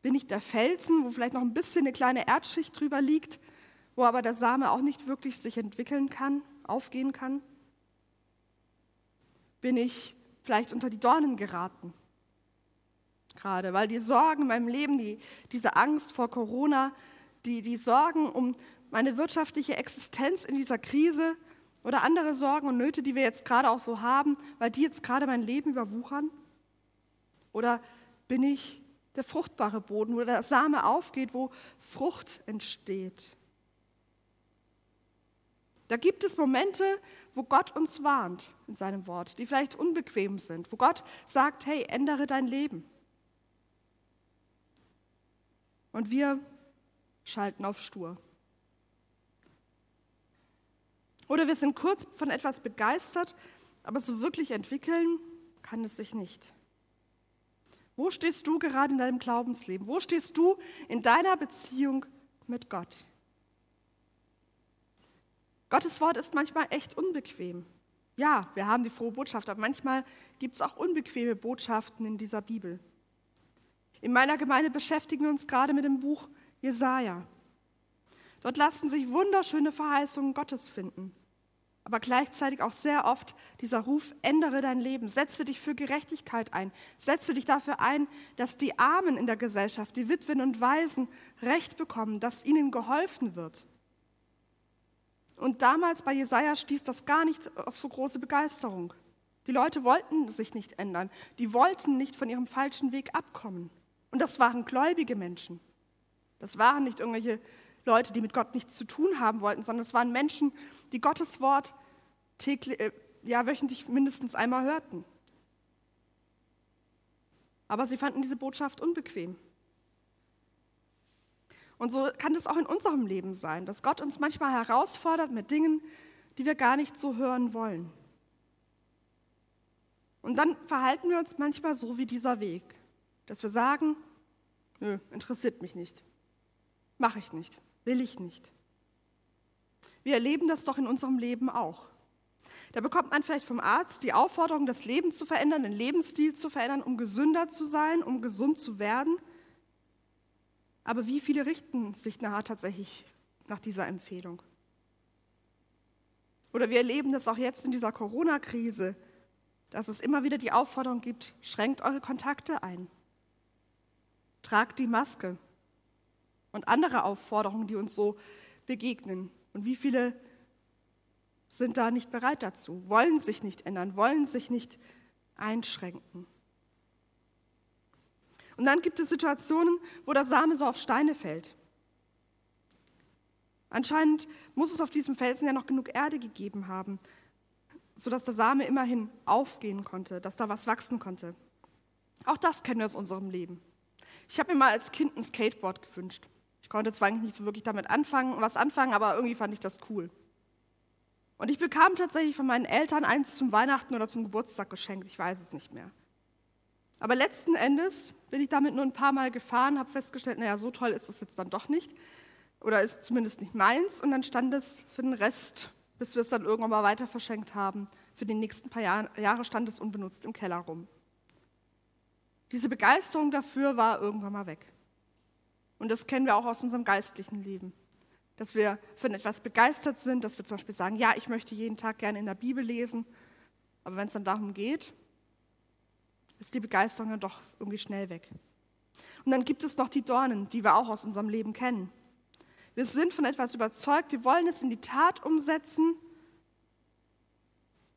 Bin 0.00 0.14
ich 0.14 0.26
der 0.26 0.40
Felsen, 0.40 1.04
wo 1.04 1.10
vielleicht 1.10 1.34
noch 1.34 1.40
ein 1.40 1.54
bisschen 1.54 1.82
eine 1.82 1.92
kleine 1.92 2.26
Erdschicht 2.26 2.78
drüber 2.78 3.00
liegt, 3.00 3.40
wo 3.98 4.04
aber 4.04 4.22
der 4.22 4.34
Same 4.34 4.70
auch 4.70 4.80
nicht 4.80 5.08
wirklich 5.08 5.38
sich 5.38 5.58
entwickeln 5.58 6.08
kann, 6.08 6.42
aufgehen 6.62 7.10
kann? 7.10 7.42
Bin 9.60 9.76
ich 9.76 10.14
vielleicht 10.44 10.72
unter 10.72 10.88
die 10.88 11.00
Dornen 11.00 11.36
geraten? 11.36 11.92
Gerade, 13.34 13.72
weil 13.72 13.88
die 13.88 13.98
Sorgen 13.98 14.42
in 14.42 14.48
meinem 14.48 14.68
Leben, 14.68 14.98
die, 14.98 15.18
diese 15.50 15.74
Angst 15.74 16.12
vor 16.12 16.30
Corona, 16.30 16.92
die, 17.44 17.60
die 17.60 17.76
Sorgen 17.76 18.30
um 18.30 18.54
meine 18.92 19.16
wirtschaftliche 19.16 19.76
Existenz 19.76 20.44
in 20.44 20.54
dieser 20.54 20.78
Krise 20.78 21.34
oder 21.82 22.04
andere 22.04 22.34
Sorgen 22.34 22.68
und 22.68 22.76
Nöte, 22.76 23.02
die 23.02 23.16
wir 23.16 23.22
jetzt 23.22 23.44
gerade 23.44 23.68
auch 23.68 23.80
so 23.80 24.00
haben, 24.00 24.36
weil 24.60 24.70
die 24.70 24.82
jetzt 24.82 25.02
gerade 25.02 25.26
mein 25.26 25.42
Leben 25.42 25.70
überwuchern? 25.70 26.30
Oder 27.50 27.82
bin 28.28 28.44
ich 28.44 28.80
der 29.16 29.24
fruchtbare 29.24 29.80
Boden, 29.80 30.14
wo 30.14 30.22
der 30.22 30.44
Same 30.44 30.84
aufgeht, 30.84 31.34
wo 31.34 31.50
Frucht 31.80 32.44
entsteht? 32.46 33.36
Da 35.88 35.96
gibt 35.96 36.22
es 36.22 36.36
Momente, 36.36 37.00
wo 37.34 37.42
Gott 37.42 37.74
uns 37.74 38.02
warnt 38.02 38.50
in 38.66 38.74
seinem 38.74 39.06
Wort, 39.06 39.38
die 39.38 39.46
vielleicht 39.46 39.74
unbequem 39.74 40.38
sind, 40.38 40.70
wo 40.70 40.76
Gott 40.76 41.02
sagt, 41.24 41.66
hey, 41.66 41.84
ändere 41.88 42.26
dein 42.26 42.46
Leben. 42.46 42.84
Und 45.92 46.10
wir 46.10 46.38
schalten 47.24 47.64
auf 47.64 47.80
stur. 47.80 48.18
Oder 51.26 51.46
wir 51.46 51.56
sind 51.56 51.74
kurz 51.74 52.06
von 52.16 52.30
etwas 52.30 52.60
begeistert, 52.60 53.34
aber 53.82 54.00
so 54.00 54.20
wirklich 54.20 54.50
entwickeln 54.50 55.18
kann 55.62 55.84
es 55.84 55.96
sich 55.96 56.14
nicht. 56.14 56.54
Wo 57.96 58.10
stehst 58.10 58.46
du 58.46 58.58
gerade 58.58 58.92
in 58.92 58.98
deinem 58.98 59.18
Glaubensleben? 59.18 59.86
Wo 59.86 60.00
stehst 60.00 60.36
du 60.36 60.56
in 60.88 61.02
deiner 61.02 61.36
Beziehung 61.36 62.06
mit 62.46 62.70
Gott? 62.70 63.06
Gottes 65.70 66.00
Wort 66.00 66.16
ist 66.16 66.34
manchmal 66.34 66.66
echt 66.70 66.96
unbequem. 66.96 67.66
Ja, 68.16 68.48
wir 68.54 68.66
haben 68.66 68.82
die 68.82 68.90
frohe 68.90 69.12
Botschaft, 69.12 69.48
aber 69.48 69.60
manchmal 69.60 70.04
gibt 70.40 70.56
es 70.56 70.60
auch 70.60 70.76
unbequeme 70.76 71.36
Botschaften 71.36 72.04
in 72.04 72.18
dieser 72.18 72.42
Bibel. 72.42 72.80
In 74.00 74.12
meiner 74.12 74.36
Gemeinde 74.36 74.70
beschäftigen 74.70 75.24
wir 75.24 75.30
uns 75.30 75.46
gerade 75.46 75.72
mit 75.72 75.84
dem 75.84 76.00
Buch 76.00 76.28
Jesaja. 76.60 77.22
Dort 78.40 78.56
lassen 78.56 78.88
sich 78.88 79.08
wunderschöne 79.08 79.70
Verheißungen 79.70 80.34
Gottes 80.34 80.68
finden, 80.68 81.14
aber 81.84 82.00
gleichzeitig 82.00 82.62
auch 82.62 82.72
sehr 82.72 83.04
oft 83.04 83.36
dieser 83.60 83.80
Ruf: 83.80 84.14
ändere 84.22 84.60
dein 84.60 84.80
Leben, 84.80 85.08
setze 85.08 85.44
dich 85.44 85.60
für 85.60 85.76
Gerechtigkeit 85.76 86.52
ein, 86.52 86.72
setze 86.98 87.34
dich 87.34 87.44
dafür 87.44 87.80
ein, 87.80 88.08
dass 88.34 88.56
die 88.56 88.78
Armen 88.80 89.16
in 89.16 89.26
der 89.26 89.36
Gesellschaft, 89.36 89.96
die 89.96 90.08
Witwen 90.08 90.40
und 90.40 90.60
Waisen 90.60 91.08
Recht 91.42 91.76
bekommen, 91.76 92.18
dass 92.18 92.44
ihnen 92.44 92.72
geholfen 92.72 93.36
wird. 93.36 93.66
Und 95.38 95.62
damals 95.62 96.02
bei 96.02 96.12
Jesaja 96.12 96.56
stieß 96.56 96.82
das 96.82 97.04
gar 97.06 97.24
nicht 97.24 97.56
auf 97.56 97.78
so 97.78 97.88
große 97.88 98.18
Begeisterung. 98.18 98.92
Die 99.46 99.52
Leute 99.52 99.84
wollten 99.84 100.28
sich 100.28 100.52
nicht 100.54 100.78
ändern. 100.78 101.10
Die 101.38 101.54
wollten 101.54 101.96
nicht 101.96 102.16
von 102.16 102.28
ihrem 102.28 102.46
falschen 102.46 102.92
Weg 102.92 103.14
abkommen. 103.14 103.70
Und 104.10 104.20
das 104.20 104.38
waren 104.38 104.64
gläubige 104.64 105.16
Menschen. 105.16 105.60
Das 106.38 106.58
waren 106.58 106.84
nicht 106.84 107.00
irgendwelche 107.00 107.40
Leute, 107.84 108.12
die 108.12 108.20
mit 108.20 108.32
Gott 108.32 108.54
nichts 108.54 108.74
zu 108.74 108.84
tun 108.84 109.20
haben 109.20 109.40
wollten, 109.40 109.62
sondern 109.62 109.82
es 109.82 109.94
waren 109.94 110.12
Menschen, 110.12 110.52
die 110.92 111.00
Gottes 111.00 111.40
Wort 111.40 111.72
täglich, 112.36 112.78
äh, 112.80 112.92
ja, 113.22 113.46
wöchentlich 113.46 113.88
mindestens 113.88 114.34
einmal 114.34 114.64
hörten. 114.64 115.04
Aber 117.66 117.86
sie 117.86 117.96
fanden 117.96 118.22
diese 118.22 118.36
Botschaft 118.36 118.80
unbequem. 118.80 119.36
Und 121.78 121.90
so 121.90 122.08
kann 122.18 122.34
es 122.34 122.46
auch 122.46 122.56
in 122.56 122.66
unserem 122.66 123.06
Leben 123.06 123.34
sein, 123.34 123.64
dass 123.64 123.82
Gott 123.82 124.00
uns 124.00 124.18
manchmal 124.18 124.52
herausfordert 124.52 125.30
mit 125.30 125.50
Dingen, 125.50 125.80
die 126.36 126.44
wir 126.44 126.54
gar 126.54 126.76
nicht 126.76 126.98
so 126.98 127.16
hören 127.16 127.54
wollen. 127.54 127.90
Und 130.22 130.36
dann 130.36 130.56
verhalten 130.66 131.08
wir 131.08 131.18
uns 131.18 131.38
manchmal 131.38 131.74
so 131.74 131.96
wie 131.96 132.06
dieser 132.06 132.40
Weg, 132.40 132.62
dass 133.26 133.42
wir 133.42 133.50
sagen, 133.50 133.96
nö, 134.80 134.98
interessiert 135.12 135.62
mich 135.62 135.74
nicht, 135.74 136.02
mache 136.98 137.18
ich 137.18 137.32
nicht, 137.32 137.54
will 137.84 138.00
ich 138.00 138.18
nicht. 138.18 138.52
Wir 140.02 140.14
erleben 140.14 140.48
das 140.48 140.64
doch 140.64 140.78
in 140.78 140.86
unserem 140.86 141.18
Leben 141.18 141.48
auch. 141.48 141.86
Da 142.72 142.80
bekommt 142.80 143.10
man 143.10 143.22
vielleicht 143.22 143.46
vom 143.46 143.60
Arzt 143.60 144.02
die 144.02 144.12
Aufforderung, 144.12 144.66
das 144.66 144.84
Leben 144.84 145.12
zu 145.12 145.24
verändern, 145.24 145.62
den 145.62 145.72
Lebensstil 145.72 146.34
zu 146.34 146.50
verändern, 146.50 146.82
um 146.82 146.96
gesünder 146.96 147.48
zu 147.48 147.64
sein, 147.64 148.02
um 148.02 148.20
gesund 148.20 148.58
zu 148.58 148.78
werden. 148.78 149.16
Aber 150.88 151.06
wie 151.06 151.20
viele 151.20 151.44
richten 151.44 151.92
sich 151.92 152.22
nachher 152.22 152.44
tatsächlich 152.44 153.04
nach 153.46 153.58
dieser 153.58 153.86
Empfehlung? 153.86 154.40
Oder 156.54 156.70
wir 156.70 156.78
erleben 156.78 157.12
das 157.12 157.28
auch 157.28 157.36
jetzt 157.36 157.66
in 157.66 157.72
dieser 157.72 157.92
Corona-Krise, 157.92 158.96
dass 159.68 159.88
es 159.88 160.00
immer 160.00 160.24
wieder 160.24 160.38
die 160.38 160.50
Aufforderung 160.50 161.02
gibt, 161.02 161.34
schränkt 161.42 161.82
eure 161.82 162.00
Kontakte 162.00 162.62
ein, 162.62 162.88
tragt 164.40 164.78
die 164.78 164.86
Maske 164.86 165.36
und 166.52 166.68
andere 166.68 167.02
Aufforderungen, 167.02 167.66
die 167.66 167.76
uns 167.76 167.94
so 167.94 168.16
begegnen. 168.64 169.30
Und 169.52 169.66
wie 169.66 169.76
viele 169.76 170.18
sind 171.48 171.76
da 171.76 171.90
nicht 171.90 172.10
bereit 172.10 172.42
dazu, 172.42 172.88
wollen 172.88 173.18
sich 173.18 173.42
nicht 173.42 173.66
ändern, 173.66 173.94
wollen 173.94 174.24
sich 174.24 174.48
nicht 174.48 174.78
einschränken. 175.34 176.26
Und 178.58 178.66
dann 178.66 178.82
gibt 178.82 178.98
es 178.98 179.08
Situationen, 179.08 179.78
wo 180.04 180.12
der 180.12 180.24
Same 180.24 180.56
so 180.56 180.66
auf 180.66 180.76
Steine 180.76 181.14
fällt. 181.14 181.54
Anscheinend 183.70 184.26
muss 184.56 184.74
es 184.74 184.80
auf 184.80 184.90
diesem 184.90 185.14
Felsen 185.14 185.46
ja 185.46 185.52
noch 185.52 185.66
genug 185.66 185.94
Erde 185.94 186.18
gegeben 186.18 186.66
haben, 186.66 186.98
sodass 187.94 188.24
der 188.24 188.34
Same 188.34 188.66
immerhin 188.66 189.10
aufgehen 189.26 189.84
konnte, 189.84 190.20
dass 190.20 190.36
da 190.36 190.48
was 190.48 190.66
wachsen 190.66 190.98
konnte. 190.98 191.36
Auch 192.24 192.36
das 192.36 192.64
kennen 192.64 192.80
wir 192.80 192.86
aus 192.86 192.96
unserem 192.96 193.30
Leben. 193.30 193.60
Ich 194.28 194.40
habe 194.40 194.52
mir 194.52 194.58
mal 194.58 194.72
als 194.72 194.90
Kind 194.90 195.16
ein 195.16 195.22
Skateboard 195.22 195.80
gewünscht. 195.80 196.28
Ich 196.62 196.68
konnte 196.68 196.92
zwar 196.92 197.08
eigentlich 197.08 197.22
nicht 197.22 197.36
so 197.36 197.44
wirklich 197.44 197.62
damit 197.62 197.88
anfangen, 197.88 198.40
was 198.40 198.56
anfangen, 198.56 198.92
aber 198.92 199.14
irgendwie 199.14 199.36
fand 199.36 199.54
ich 199.54 199.60
das 199.60 199.78
cool. 199.88 200.10
Und 201.36 201.48
ich 201.48 201.58
bekam 201.58 201.94
tatsächlich 201.94 202.34
von 202.34 202.46
meinen 202.46 202.64
Eltern 202.64 203.04
eins 203.04 203.36
zum 203.36 203.52
Weihnachten 203.52 203.94
oder 203.94 204.08
zum 204.08 204.24
Geburtstag 204.24 204.68
geschenkt, 204.68 205.06
ich 205.06 205.16
weiß 205.18 205.40
es 205.40 205.52
nicht 205.52 205.72
mehr. 205.72 205.92
Aber 207.00 207.14
letzten 207.14 207.54
Endes 207.54 208.14
bin 208.30 208.40
ich 208.40 208.48
damit 208.48 208.74
nur 208.74 208.84
ein 208.84 208.92
paar 208.92 209.12
Mal 209.12 209.30
gefahren, 209.30 209.78
habe 209.78 209.90
festgestellt, 209.90 210.38
naja, 210.38 210.58
so 210.58 210.70
toll 210.70 210.90
ist 210.90 211.08
es 211.08 211.20
jetzt 211.20 211.38
dann 211.38 211.50
doch 211.50 211.68
nicht. 211.68 211.94
Oder 212.60 212.82
ist 212.82 213.04
zumindest 213.04 213.40
nicht 213.40 213.54
meins. 213.54 214.00
Und 214.00 214.10
dann 214.10 214.22
stand 214.22 214.52
es 214.52 214.84
für 214.90 215.02
den 215.02 215.14
Rest, 215.14 215.70
bis 215.98 216.14
wir 216.14 216.22
es 216.22 216.28
dann 216.28 216.44
irgendwann 216.44 216.70
mal 216.70 216.82
weiter 216.82 217.06
verschenkt 217.06 217.54
haben, 217.54 217.88
für 218.14 218.26
die 218.26 218.34
nächsten 218.34 218.68
paar 218.68 218.82
Jahre 218.82 219.44
stand 219.44 219.68
es 219.68 219.78
unbenutzt 219.78 220.24
im 220.24 220.32
Keller 220.32 220.56
rum. 220.56 220.88
Diese 222.50 222.68
Begeisterung 222.68 223.30
dafür 223.30 223.76
war 223.76 224.00
irgendwann 224.00 224.32
mal 224.32 224.46
weg. 224.46 224.66
Und 225.78 225.88
das 225.88 226.06
kennen 226.06 226.26
wir 226.26 226.36
auch 226.36 226.46
aus 226.46 226.64
unserem 226.64 226.84
geistlichen 226.84 227.42
Leben. 227.44 227.72
Dass 228.36 228.56
wir 228.56 228.78
für 228.96 229.08
etwas 229.08 229.40
begeistert 229.40 230.00
sind, 230.00 230.24
dass 230.24 230.36
wir 230.36 230.44
zum 230.44 230.56
Beispiel 230.56 230.74
sagen, 230.74 230.96
ja, 230.96 231.14
ich 231.16 231.28
möchte 231.28 231.54
jeden 231.54 231.76
Tag 231.76 231.98
gerne 231.98 232.18
in 232.18 232.26
der 232.26 232.34
Bibel 232.34 232.64
lesen. 232.64 233.06
Aber 233.84 233.96
wenn 233.96 234.08
es 234.08 234.14
dann 234.14 234.24
darum 234.24 234.54
geht, 234.54 234.92
ist 236.38 236.54
die 236.54 236.60
Begeisterung 236.60 237.10
dann 237.10 237.20
doch 237.20 237.40
irgendwie 237.58 237.78
schnell 237.78 238.08
weg. 238.08 238.28
Und 239.24 239.32
dann 239.32 239.44
gibt 239.44 239.64
es 239.64 239.76
noch 239.76 239.88
die 239.88 240.02
Dornen, 240.02 240.48
die 240.50 240.64
wir 240.64 240.76
auch 240.76 240.88
aus 240.88 241.04
unserem 241.04 241.28
Leben 241.28 241.52
kennen. 241.52 241.90
Wir 242.74 242.84
sind 242.84 243.12
von 243.12 243.24
etwas 243.24 243.54
überzeugt, 243.54 244.12
wir 244.12 244.24
wollen 244.24 244.46
es 244.46 244.62
in 244.62 244.70
die 244.70 244.80
Tat 244.80 245.24
umsetzen. 245.24 245.96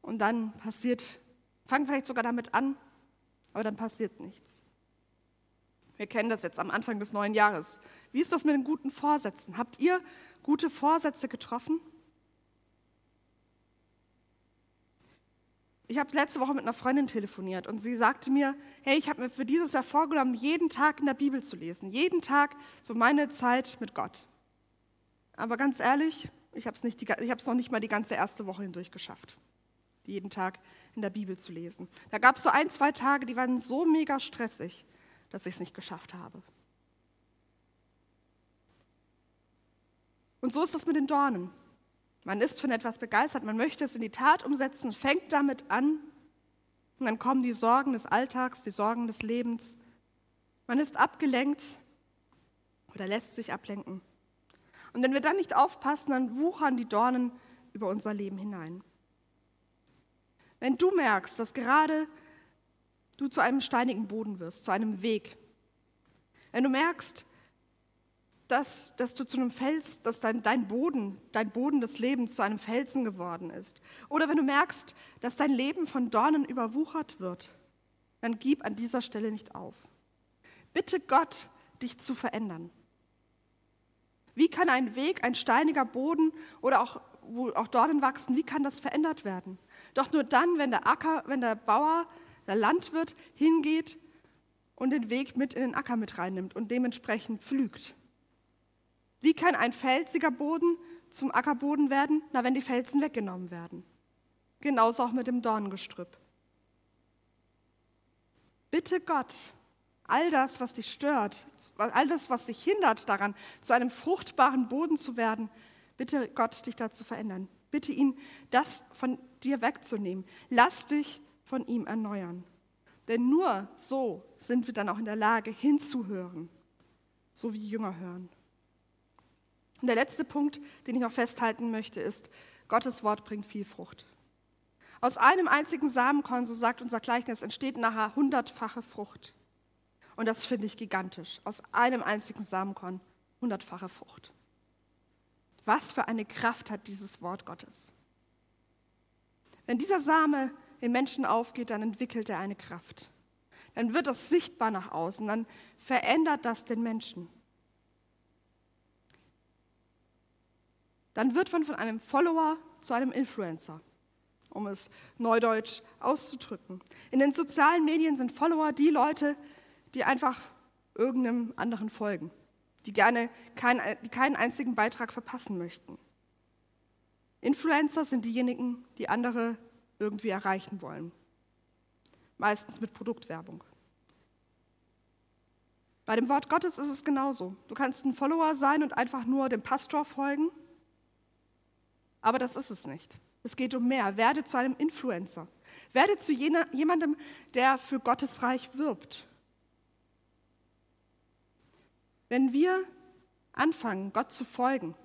Und 0.02 0.20
dann 0.20 0.54
passiert, 0.54 1.04
fangen 1.66 1.86
vielleicht 1.86 2.08
sogar 2.08 2.24
damit 2.24 2.54
an, 2.54 2.76
aber 3.54 3.64
dann 3.64 3.76
passiert 3.76 4.20
nichts. 4.20 4.62
Wir 5.98 6.08
kennen 6.08 6.30
das 6.30 6.42
jetzt 6.42 6.58
am 6.58 6.72
Anfang 6.72 6.98
des 6.98 7.14
neuen 7.14 7.36
Jahres. 7.36 7.80
Wie 8.12 8.22
ist 8.22 8.32
das 8.32 8.44
mit 8.44 8.56
den 8.56 8.64
guten 8.64 8.90
Vorsätzen? 8.90 9.56
Habt 9.56 9.80
ihr 9.80 10.02
gute 10.42 10.72
Vorsätze 10.72 11.28
getroffen? 11.28 11.80
Ich 15.92 15.98
habe 15.98 16.16
letzte 16.16 16.40
Woche 16.40 16.54
mit 16.54 16.64
einer 16.64 16.72
Freundin 16.72 17.08
telefoniert 17.08 17.68
und 17.68 17.80
sie 17.80 17.98
sagte 17.98 18.32
mir, 18.32 18.56
hey, 18.82 18.98
ich 18.98 19.10
habe 19.10 19.24
mir 19.24 19.30
für 19.30 19.44
dieses 19.44 19.74
Jahr 19.74 19.84
vorgenommen, 19.84 20.34
jeden 20.34 20.70
Tag 20.70 21.02
in 21.02 21.06
der 21.06 21.14
Bibel 21.14 21.44
zu 21.44 21.58
lesen, 21.58 21.90
jeden 21.90 22.22
Tag 22.22 22.56
so 22.82 22.94
meine 22.94 23.28
Zeit 23.28 23.76
mit 23.82 23.94
Gott. 23.94 24.26
Aber 25.36 25.58
ganz 25.58 25.82
ehrlich, 25.82 26.30
ich 26.54 26.66
habe 26.66 26.78
es 26.78 27.46
noch 27.46 27.56
nicht 27.56 27.72
mal 27.72 27.82
die 27.82 27.90
ganze 27.90 28.16
erste 28.16 28.46
Woche 28.46 28.64
hindurch 28.64 28.90
geschafft, 28.90 29.38
jeden 30.06 30.30
Tag 30.30 30.60
in 30.96 31.02
der 31.02 31.10
Bibel 31.10 31.38
zu 31.38 31.52
lesen. 31.52 31.90
Da 32.10 32.20
gab 32.20 32.38
es 32.38 32.44
so 32.44 32.50
ein, 32.50 32.70
zwei 32.70 32.94
Tage, 32.94 33.26
die 33.26 33.36
waren 33.36 33.60
so 33.60 33.84
mega 33.84 34.18
stressig, 34.22 34.86
dass 35.30 35.46
ich 35.46 35.56
es 35.56 35.60
nicht 35.60 35.74
geschafft 35.74 36.14
habe. 36.14 36.42
Und 40.40 40.54
so 40.54 40.64
ist 40.64 40.74
es 40.74 40.86
mit 40.86 40.96
den 40.96 41.08
Dornen. 41.08 41.52
Man 42.24 42.42
ist 42.42 42.62
von 42.62 42.72
etwas 42.72 42.98
begeistert, 43.00 43.44
man 43.44 43.58
möchte 43.58 43.84
es 43.84 43.96
in 43.96 44.02
die 44.02 44.12
Tat 44.12 44.46
umsetzen, 44.46 44.92
fängt 44.92 45.32
damit 45.32 45.70
an 45.70 46.00
und 47.00 47.06
dann 47.06 47.18
kommen 47.18 47.42
die 47.42 47.54
Sorgen 47.54 47.94
des 47.94 48.06
Alltags, 48.06 48.62
die 48.62 48.70
Sorgen 48.70 49.08
des 49.08 49.24
Lebens. 49.24 49.76
Man 50.68 50.78
ist 50.78 50.98
abgelenkt 50.98 51.64
oder 52.94 53.08
lässt 53.08 53.34
sich 53.34 53.52
ablenken. 53.52 54.02
Und 54.94 55.02
wenn 55.02 55.14
wir 55.14 55.22
dann 55.22 55.38
nicht 55.38 55.56
aufpassen, 55.56 56.12
dann 56.12 56.38
wuchern 56.38 56.78
die 56.78 56.88
Dornen 56.88 57.32
über 57.74 57.88
unser 57.88 58.14
Leben 58.14 58.38
hinein. 58.38 58.84
Wenn 60.60 60.78
du 60.78 60.92
merkst, 60.92 61.40
dass 61.40 61.56
gerade 61.56 62.08
du 63.18 63.28
zu 63.28 63.42
einem 63.42 63.62
steinigen 63.62 64.08
Boden 64.08 64.40
wirst, 64.40 64.66
zu 64.66 64.72
einem 64.72 65.02
Weg, 65.02 65.38
wenn 66.52 66.64
du 66.64 66.70
merkst, 66.70 67.26
dass, 68.52 68.94
dass 68.98 69.14
du 69.14 69.24
zu 69.24 69.38
einem 69.38 69.50
Fels, 69.50 70.02
dass 70.02 70.20
dein, 70.20 70.44
dein 70.44 70.68
Boden, 70.68 71.18
dein 71.32 71.52
Boden 71.52 71.80
des 71.80 72.00
Lebens 72.00 72.36
zu 72.36 72.42
einem 72.42 72.60
Felsen 72.60 73.06
geworden 73.06 73.50
ist, 73.50 73.82
oder 74.10 74.28
wenn 74.28 74.36
du 74.36 74.44
merkst, 74.44 74.94
dass 75.22 75.38
dein 75.38 75.52
Leben 75.52 75.88
von 75.88 76.12
Dornen 76.12 76.44
überwuchert 76.44 77.22
wird, 77.22 77.52
dann 78.20 78.40
gib 78.40 78.66
an 78.66 78.76
dieser 78.76 79.02
Stelle 79.02 79.32
nicht 79.32 79.56
auf. 79.56 79.74
Bitte 80.74 81.00
Gott, 81.00 81.48
dich 81.82 81.98
zu 81.98 82.14
verändern. 82.14 82.70
Wie 84.36 84.50
kann 84.50 84.68
ein 84.68 84.96
Weg, 84.96 85.24
ein 85.24 85.36
steiniger 85.36 85.86
Boden 85.86 86.34
oder 86.62 86.82
auch, 86.82 87.02
wo 87.22 87.50
auch 87.52 87.68
Dornen 87.68 88.02
wachsen, 88.02 88.36
wie 88.36 88.44
kann 88.44 88.64
das 88.64 88.82
verändert 88.82 89.24
werden? 89.24 89.60
Doch 89.94 90.12
nur 90.12 90.26
dann, 90.26 90.58
wenn 90.58 90.72
der 90.72 90.88
Acker, 90.88 91.24
wenn 91.26 91.40
der 91.40 91.56
Bauer, 91.56 92.06
der 92.48 92.56
Landwirt 92.56 93.16
hingeht 93.34 93.98
und 94.76 94.90
den 94.90 95.10
Weg 95.10 95.38
mit 95.38 95.54
in 95.54 95.62
den 95.62 95.76
Acker 95.76 95.96
mit 95.96 96.18
reinnimmt 96.18 96.54
und 96.54 96.70
dementsprechend 96.70 97.42
pflügt. 97.42 97.96
Wie 99.22 99.34
kann 99.34 99.56
ein 99.56 99.72
felsiger 99.72 100.32
Boden 100.32 100.78
zum 101.10 101.32
Ackerboden 101.32 101.90
werden? 101.90 102.24
Na, 102.32 102.44
wenn 102.44 102.54
die 102.54 102.62
Felsen 102.62 103.02
weggenommen 103.02 103.52
werden. 103.52 103.84
Genauso 104.60 105.04
auch 105.04 105.12
mit 105.12 105.28
dem 105.28 105.42
Dorngestrüpp. 105.42 106.18
Bitte 108.72 109.00
Gott, 109.02 109.34
all 110.04 110.32
das, 110.32 110.60
was 110.60 110.74
dich 110.74 110.92
stört, 110.92 111.46
all 111.78 112.08
das, 112.08 112.30
was 112.30 112.46
dich 112.46 112.64
hindert 112.64 113.08
daran, 113.10 113.36
zu 113.62 113.74
einem 113.74 113.90
fruchtbaren 113.90 114.70
Boden 114.70 114.98
zu 114.98 115.18
werden, 115.18 115.50
bitte 115.98 116.30
Gott, 116.30 116.66
dich 116.66 116.76
dazu 116.76 117.04
verändern. 117.04 117.48
Bitte 117.70 117.92
ihn, 117.92 118.18
das 118.50 118.84
von 118.92 119.18
dir 119.44 119.62
wegzunehmen. 119.62 120.26
Lass 120.50 120.86
dich 120.86 121.22
von 121.44 121.66
ihm 121.68 121.86
erneuern. 121.86 122.44
Denn 123.08 123.30
nur 123.30 123.68
so 123.78 124.24
sind 124.38 124.68
wir 124.68 124.74
dann 124.74 124.90
auch 124.90 124.98
in 124.98 125.06
der 125.06 125.16
Lage, 125.16 125.52
hinzuhören, 125.52 126.50
so 127.34 127.54
wie 127.54 127.70
Jünger 127.70 127.98
hören. 127.98 128.30
Und 129.82 129.88
der 129.88 129.96
letzte 129.96 130.24
Punkt, 130.24 130.62
den 130.86 130.96
ich 130.96 131.02
noch 131.02 131.12
festhalten 131.12 131.72
möchte, 131.72 132.00
ist, 132.00 132.30
Gottes 132.68 133.04
Wort 133.04 133.26
bringt 133.26 133.46
viel 133.46 133.66
Frucht. 133.66 134.06
Aus 135.02 135.18
einem 135.18 135.48
einzigen 135.48 135.90
Samenkorn, 135.90 136.46
so 136.46 136.54
sagt 136.54 136.82
unser 136.82 137.00
Gleichnis, 137.00 137.42
entsteht 137.42 137.78
nachher 137.78 138.16
hundertfache 138.16 138.84
Frucht. 138.84 139.34
Und 140.16 140.28
das 140.28 140.46
finde 140.46 140.68
ich 140.68 140.78
gigantisch. 140.78 141.42
Aus 141.44 141.64
einem 141.72 142.04
einzigen 142.04 142.44
Samenkorn 142.44 143.02
hundertfache 143.42 143.90
Frucht. 143.90 144.32
Was 145.66 145.92
für 145.92 146.08
eine 146.08 146.26
Kraft 146.26 146.70
hat 146.70 146.88
dieses 146.88 147.22
Wort 147.22 147.46
Gottes? 147.46 147.92
Wenn 149.66 149.80
dieser 149.80 150.00
Same 150.00 150.52
im 150.80 150.92
Menschen 150.92 151.26
aufgeht, 151.26 151.72
dann 151.72 151.82
entwickelt 151.82 152.30
er 152.30 152.40
eine 152.40 152.56
Kraft. 152.56 153.10
Dann 153.74 153.94
wird 153.94 154.08
das 154.08 154.30
sichtbar 154.30 154.70
nach 154.70 154.92
außen, 154.92 155.26
dann 155.26 155.48
verändert 155.80 156.46
das 156.46 156.66
den 156.66 156.84
Menschen. 156.84 157.30
Dann 161.14 161.36
wird 161.36 161.52
man 161.52 161.64
von 161.64 161.76
einem 161.76 162.00
Follower 162.00 162.58
zu 162.82 162.94
einem 162.94 163.12
Influencer, 163.12 163.82
um 164.50 164.68
es 164.68 164.90
neudeutsch 165.18 165.82
auszudrücken. 166.00 166.80
In 167.12 167.20
den 167.20 167.34
sozialen 167.34 167.86
Medien 167.86 168.18
sind 168.18 168.32
Follower 168.32 168.72
die 168.72 168.90
Leute, 168.90 169.36
die 169.94 170.04
einfach 170.04 170.42
irgendeinem 170.96 171.54
anderen 171.56 171.90
folgen, 171.90 172.32
die 172.86 172.94
gerne 172.94 173.30
keinen, 173.56 173.82
die 174.04 174.10
keinen 174.10 174.36
einzigen 174.36 174.76
Beitrag 174.76 175.12
verpassen 175.12 175.58
möchten. 175.58 175.98
Influencer 177.42 178.06
sind 178.06 178.26
diejenigen, 178.26 178.86
die 178.98 179.10
andere 179.10 179.58
irgendwie 180.00 180.30
erreichen 180.30 180.82
wollen, 180.82 181.12
meistens 182.38 182.82
mit 182.82 182.94
Produktwerbung. 182.94 183.64
Bei 186.06 186.16
dem 186.16 186.30
Wort 186.30 186.50
Gottes 186.50 186.78
ist 186.78 186.90
es 186.90 187.04
genauso. 187.04 187.56
Du 187.68 187.76
kannst 187.76 188.06
ein 188.06 188.14
Follower 188.14 188.56
sein 188.56 188.84
und 188.84 188.98
einfach 188.98 189.26
nur 189.26 189.50
dem 189.50 189.62
Pastor 189.62 190.06
folgen, 190.06 190.50
aber 192.22 192.40
das 192.40 192.56
ist 192.56 192.70
es 192.70 192.88
nicht. 192.88 193.18
Es 193.44 193.56
geht 193.56 193.74
um 193.74 193.88
mehr. 193.88 194.18
Werde 194.18 194.44
zu 194.44 194.58
einem 194.58 194.76
Influencer. 194.78 195.48
Werde 195.94 196.18
zu 196.18 196.32
jener, 196.32 196.68
jemandem, 196.74 197.18
der 197.54 197.78
für 197.78 198.00
Gottes 198.00 198.44
Reich 198.44 198.70
wirbt. 198.78 199.28
Wenn 202.30 202.54
wir 202.54 202.84
anfangen, 203.54 204.14
Gott 204.14 204.32
zu 204.32 204.46
folgen, 204.46 204.96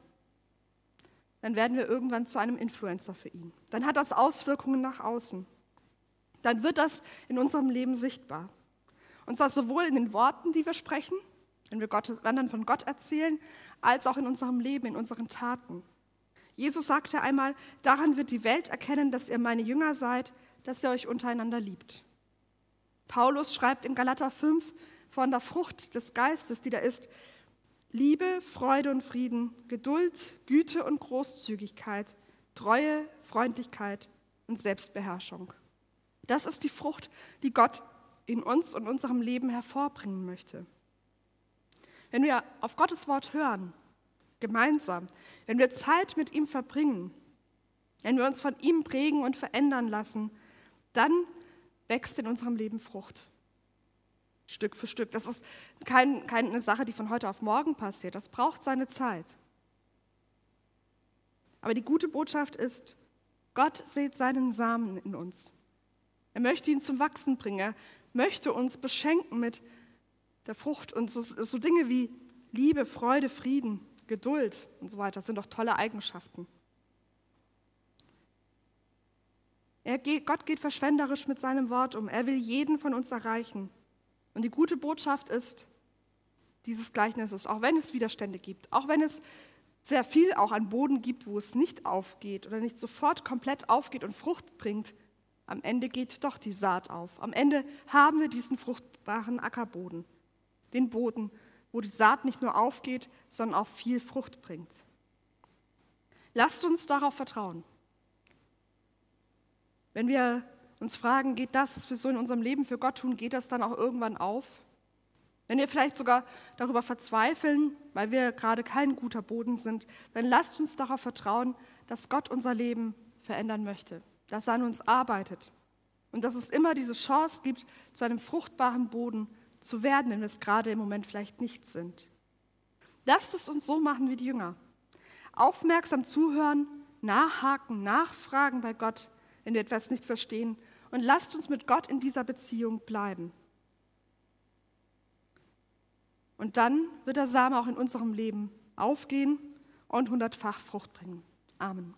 dann 1.41 1.57
werden 1.57 1.77
wir 1.77 1.89
irgendwann 1.89 2.27
zu 2.27 2.39
einem 2.39 2.57
Influencer 2.57 3.15
für 3.15 3.29
ihn. 3.29 3.53
Dann 3.71 3.87
hat 3.87 3.97
das 3.97 4.13
Auswirkungen 4.13 4.81
nach 4.81 5.01
außen. 5.01 5.47
Dann 6.43 6.63
wird 6.63 6.79
das 6.79 7.03
in 7.29 7.39
unserem 7.39 7.71
Leben 7.71 7.97
sichtbar. 7.97 8.49
Und 9.27 9.37
zwar 9.37 9.51
sowohl 9.51 9.85
in 9.85 9.95
den 9.95 10.13
Worten, 10.13 10.53
die 10.53 10.65
wir 10.65 10.75
sprechen, 10.75 11.17
wenn 11.71 11.81
wir 11.81 11.89
Gott, 11.89 12.25
anderen 12.25 12.49
von 12.49 12.65
Gott 12.65 12.85
erzählen, 12.85 13.41
als 13.81 14.07
auch 14.07 14.17
in 14.17 14.27
unserem 14.27 14.61
Leben, 14.61 14.87
in 14.87 14.97
unseren 14.97 15.29
Taten. 15.29 15.83
Jesus 16.57 16.87
sagte 16.87 17.21
einmal, 17.21 17.55
daran 17.83 18.17
wird 18.17 18.31
die 18.31 18.43
Welt 18.43 18.69
erkennen, 18.69 19.11
dass 19.13 19.29
ihr 19.29 19.39
meine 19.39 19.63
Jünger 19.63 19.95
seid, 19.95 20.33
dass 20.65 20.83
ihr 20.83 20.91
euch 20.91 21.07
untereinander 21.07 21.61
liebt. 21.61 22.03
Paulus 23.09 23.55
schreibt 23.55 23.85
in 23.85 23.95
Galater 23.95 24.31
5, 24.31 24.75
von 25.11 25.31
der 25.31 25.41
Frucht 25.41 25.95
des 25.95 26.13
Geistes, 26.13 26.61
die 26.61 26.71
da 26.71 26.79
ist, 26.79 27.09
Liebe, 27.93 28.41
Freude 28.43 28.91
und 28.91 29.03
Frieden, 29.03 29.55
Geduld, 29.69 30.33
Güte 30.47 30.85
und 30.85 31.01
Großzügigkeit, 31.01 32.15
Treue, 32.55 33.09
Freundlichkeit 33.23 34.09
und 34.47 34.61
Selbstbeherrschung. 34.61 35.53
Das 36.27 36.47
ist 36.47 36.65
die 36.65 36.69
Frucht, 36.69 37.09
die 37.43 37.55
Gott 37.55 37.83
in 38.27 38.43
uns 38.43 38.75
und 38.75 38.89
unserem 38.89 39.23
Leben 39.23 39.49
hervorbringen 39.49 40.27
möchte. 40.27 40.67
Wenn 42.11 42.25
wir 42.25 42.43
auf 42.61 42.77
Gottes 42.77 43.09
Wort 43.09 43.33
hören, 43.33 43.73
gemeinsam, 44.41 45.09
wenn 45.47 45.59
wir 45.59 45.71
Zeit 45.71 46.17
mit 46.17 46.33
ihm 46.33 46.47
verbringen, 46.47 47.13
wenn 48.03 48.17
wir 48.17 48.27
uns 48.27 48.41
von 48.41 48.55
ihm 48.61 48.85
prägen 48.85 49.23
und 49.23 49.37
verändern 49.37 49.89
lassen, 49.89 50.31
dann 50.93 51.13
wächst 51.89 52.19
in 52.19 52.27
unserem 52.27 52.57
Leben 52.57 52.81
Frucht. 52.81 53.27
Stück 54.47 54.77
für 54.77 54.87
Stück. 54.87 55.11
Das 55.11 55.27
ist 55.27 55.45
kein, 55.85 56.27
keine 56.27 56.61
Sache, 56.61 56.85
die 56.85 56.93
von 56.93 57.11
heute 57.11 57.29
auf 57.29 57.43
morgen 57.43 57.75
passiert. 57.75 58.15
Das 58.15 58.29
braucht 58.29 58.63
seine 58.63 58.87
Zeit. 58.87 59.27
Aber 61.61 61.75
die 61.75 61.83
gute 61.83 62.07
Botschaft 62.07 62.55
ist, 62.55 62.97
Gott 63.55 63.83
sät 63.87 64.15
seinen 64.15 64.53
Samen 64.53 64.99
in 64.99 65.17
uns. 65.17 65.51
Er 66.33 66.41
möchte 66.41 66.71
ihn 66.71 66.81
zum 66.81 66.99
Wachsen 67.01 67.39
bringen. 67.39 67.59
Er 67.59 67.75
möchte 68.13 68.53
uns 68.53 68.77
beschenken 68.77 69.41
mit 69.41 69.63
der 70.47 70.55
Frucht 70.55 70.93
und 70.93 71.11
so, 71.11 71.23
so 71.23 71.59
Dinge 71.59 71.89
wie 71.89 72.13
Liebe, 72.53 72.87
Freude, 72.87 73.29
Frieden, 73.29 73.81
Geduld 74.07 74.69
und 74.81 74.91
so 74.91 74.99
weiter. 74.99 75.15
Das 75.15 75.27
sind 75.27 75.37
doch 75.37 75.47
tolle 75.47 75.77
Eigenschaften. 75.77 76.47
Geht, 80.03 80.27
Gott 80.27 80.47
geht 80.47 80.59
verschwenderisch 80.59 81.29
mit 81.29 81.39
seinem 81.39 81.71
Wort 81.71 81.95
um. 81.95 82.09
Er 82.09 82.27
will 82.27 82.37
jeden 82.37 82.79
von 82.79 82.93
uns 82.93 83.13
erreichen. 83.13 83.71
Und 84.35 84.43
die 84.43 84.51
gute 84.51 84.77
Botschaft 84.77 85.29
ist 85.29 85.65
dieses 86.67 86.93
Gleichnisses, 86.93 87.47
auch 87.47 87.63
wenn 87.63 87.77
es 87.77 87.95
Widerstände 87.95 88.41
gibt, 88.41 88.73
auch 88.73 88.89
wenn 88.89 89.01
es 89.01 89.23
sehr 89.85 90.03
viel 90.03 90.33
auch 90.35 90.51
an 90.51 90.69
Boden 90.69 91.01
gibt, 91.01 91.27
wo 91.29 91.39
es 91.39 91.55
nicht 91.55 91.87
aufgeht 91.87 92.49
oder 92.49 92.59
nicht 92.59 92.79
sofort 92.79 93.25
komplett 93.25 93.69
aufgeht 93.69 94.03
und 94.03 94.17
Frucht 94.17 94.59
bringt, 94.59 94.93
am 95.47 95.63
Ende 95.63 95.89
geht 95.89 96.25
doch 96.25 96.39
die 96.39 96.53
Saat 96.53 96.91
auf. 96.91 97.23
Am 97.23 97.33
Ende 97.33 97.65
haben 97.87 98.21
wir 98.21 98.29
diesen 98.29 98.59
fruchtbaren 98.59 99.39
Ackerboden, 99.39 100.05
den 100.73 100.91
Boden, 100.91 101.31
wo 101.77 101.83
die 101.83 101.89
Saat 101.89 102.25
nicht 102.25 102.41
nur 102.41 102.57
aufgeht, 102.57 103.11
sondern 103.29 103.61
auch 103.61 103.67
viel 103.67 104.01
Frucht 104.01 104.41
bringt. 104.41 104.73
Lasst 106.33 106.65
uns 106.65 106.87
darauf 106.87 107.13
vertrauen. 107.13 107.65
Wenn 109.93 110.09
wir 110.09 110.43
uns 110.81 110.97
fragen, 110.97 111.35
geht 111.35 111.55
das, 111.55 111.77
was 111.77 111.91
wir 111.91 111.99
so 111.99 112.09
in 112.09 112.17
unserem 112.17 112.41
Leben 112.41 112.65
für 112.65 112.79
Gott 112.79 112.97
tun, 112.97 113.19
geht 113.19 113.35
das 113.35 113.49
dann 113.49 113.63
auch 113.63 113.77
irgendwann 113.77 114.17
auf? 114.17 114.47
Wenn 115.49 115.59
wir 115.59 115.69
vielleicht 115.69 115.99
sogar 115.99 116.25
darüber 116.57 116.81
verzweifeln, 116.81 117.77
weil 117.93 118.11
wir 118.11 118.33
gerade 118.33 118.63
kein 118.63 118.97
guter 118.97 119.21
Boden 119.21 119.59
sind, 119.59 119.87
dann 120.15 120.25
lasst 120.25 120.59
uns 120.59 120.77
darauf 120.77 121.03
vertrauen, 121.03 121.55
dass 121.89 122.09
Gott 122.09 122.31
unser 122.31 122.55
Leben 122.55 122.95
verändern 123.21 123.65
möchte, 123.65 124.01
dass 124.29 124.49
er 124.49 124.55
an 124.55 124.63
uns 124.63 124.81
arbeitet 124.89 125.53
und 126.11 126.23
dass 126.23 126.37
es 126.37 126.49
immer 126.49 126.73
diese 126.73 126.95
Chance 126.95 127.43
gibt, 127.45 127.67
zu 127.93 128.07
einem 128.07 128.19
fruchtbaren 128.19 128.89
Boden 128.89 129.29
zu 129.61 129.83
werden, 129.83 130.11
wenn 130.11 130.21
wir 130.21 130.27
es 130.27 130.41
gerade 130.41 130.71
im 130.71 130.79
Moment 130.79 131.07
vielleicht 131.07 131.41
nicht 131.41 131.67
sind. 131.67 132.09
Lasst 133.05 133.35
es 133.35 133.49
uns 133.49 133.67
so 133.67 133.81
machen 133.81 134.11
wie 134.11 134.17
die 134.17 134.25
Jünger. 134.25 134.55
Aufmerksam 135.33 136.05
zuhören, 136.05 136.67
nachhaken, 137.03 137.83
nachfragen 137.83 138.61
bei 138.61 138.73
Gott, 138.73 139.09
wenn 139.45 139.55
wir 139.55 139.61
etwas 139.61 139.91
nicht 139.91 140.05
verstehen 140.05 140.57
und 140.91 141.01
lasst 141.03 141.35
uns 141.35 141.49
mit 141.49 141.67
Gott 141.67 141.89
in 141.89 142.01
dieser 142.01 142.25
Beziehung 142.25 142.81
bleiben. 142.81 143.33
Und 146.37 146.57
dann 146.57 146.87
wird 147.05 147.17
der 147.17 147.27
Same 147.27 147.59
auch 147.59 147.67
in 147.67 147.77
unserem 147.77 148.13
Leben 148.13 148.51
aufgehen 148.77 149.39
und 149.89 150.11
hundertfach 150.11 150.61
Frucht 150.61 150.93
bringen. 150.93 151.23
Amen. 151.59 151.95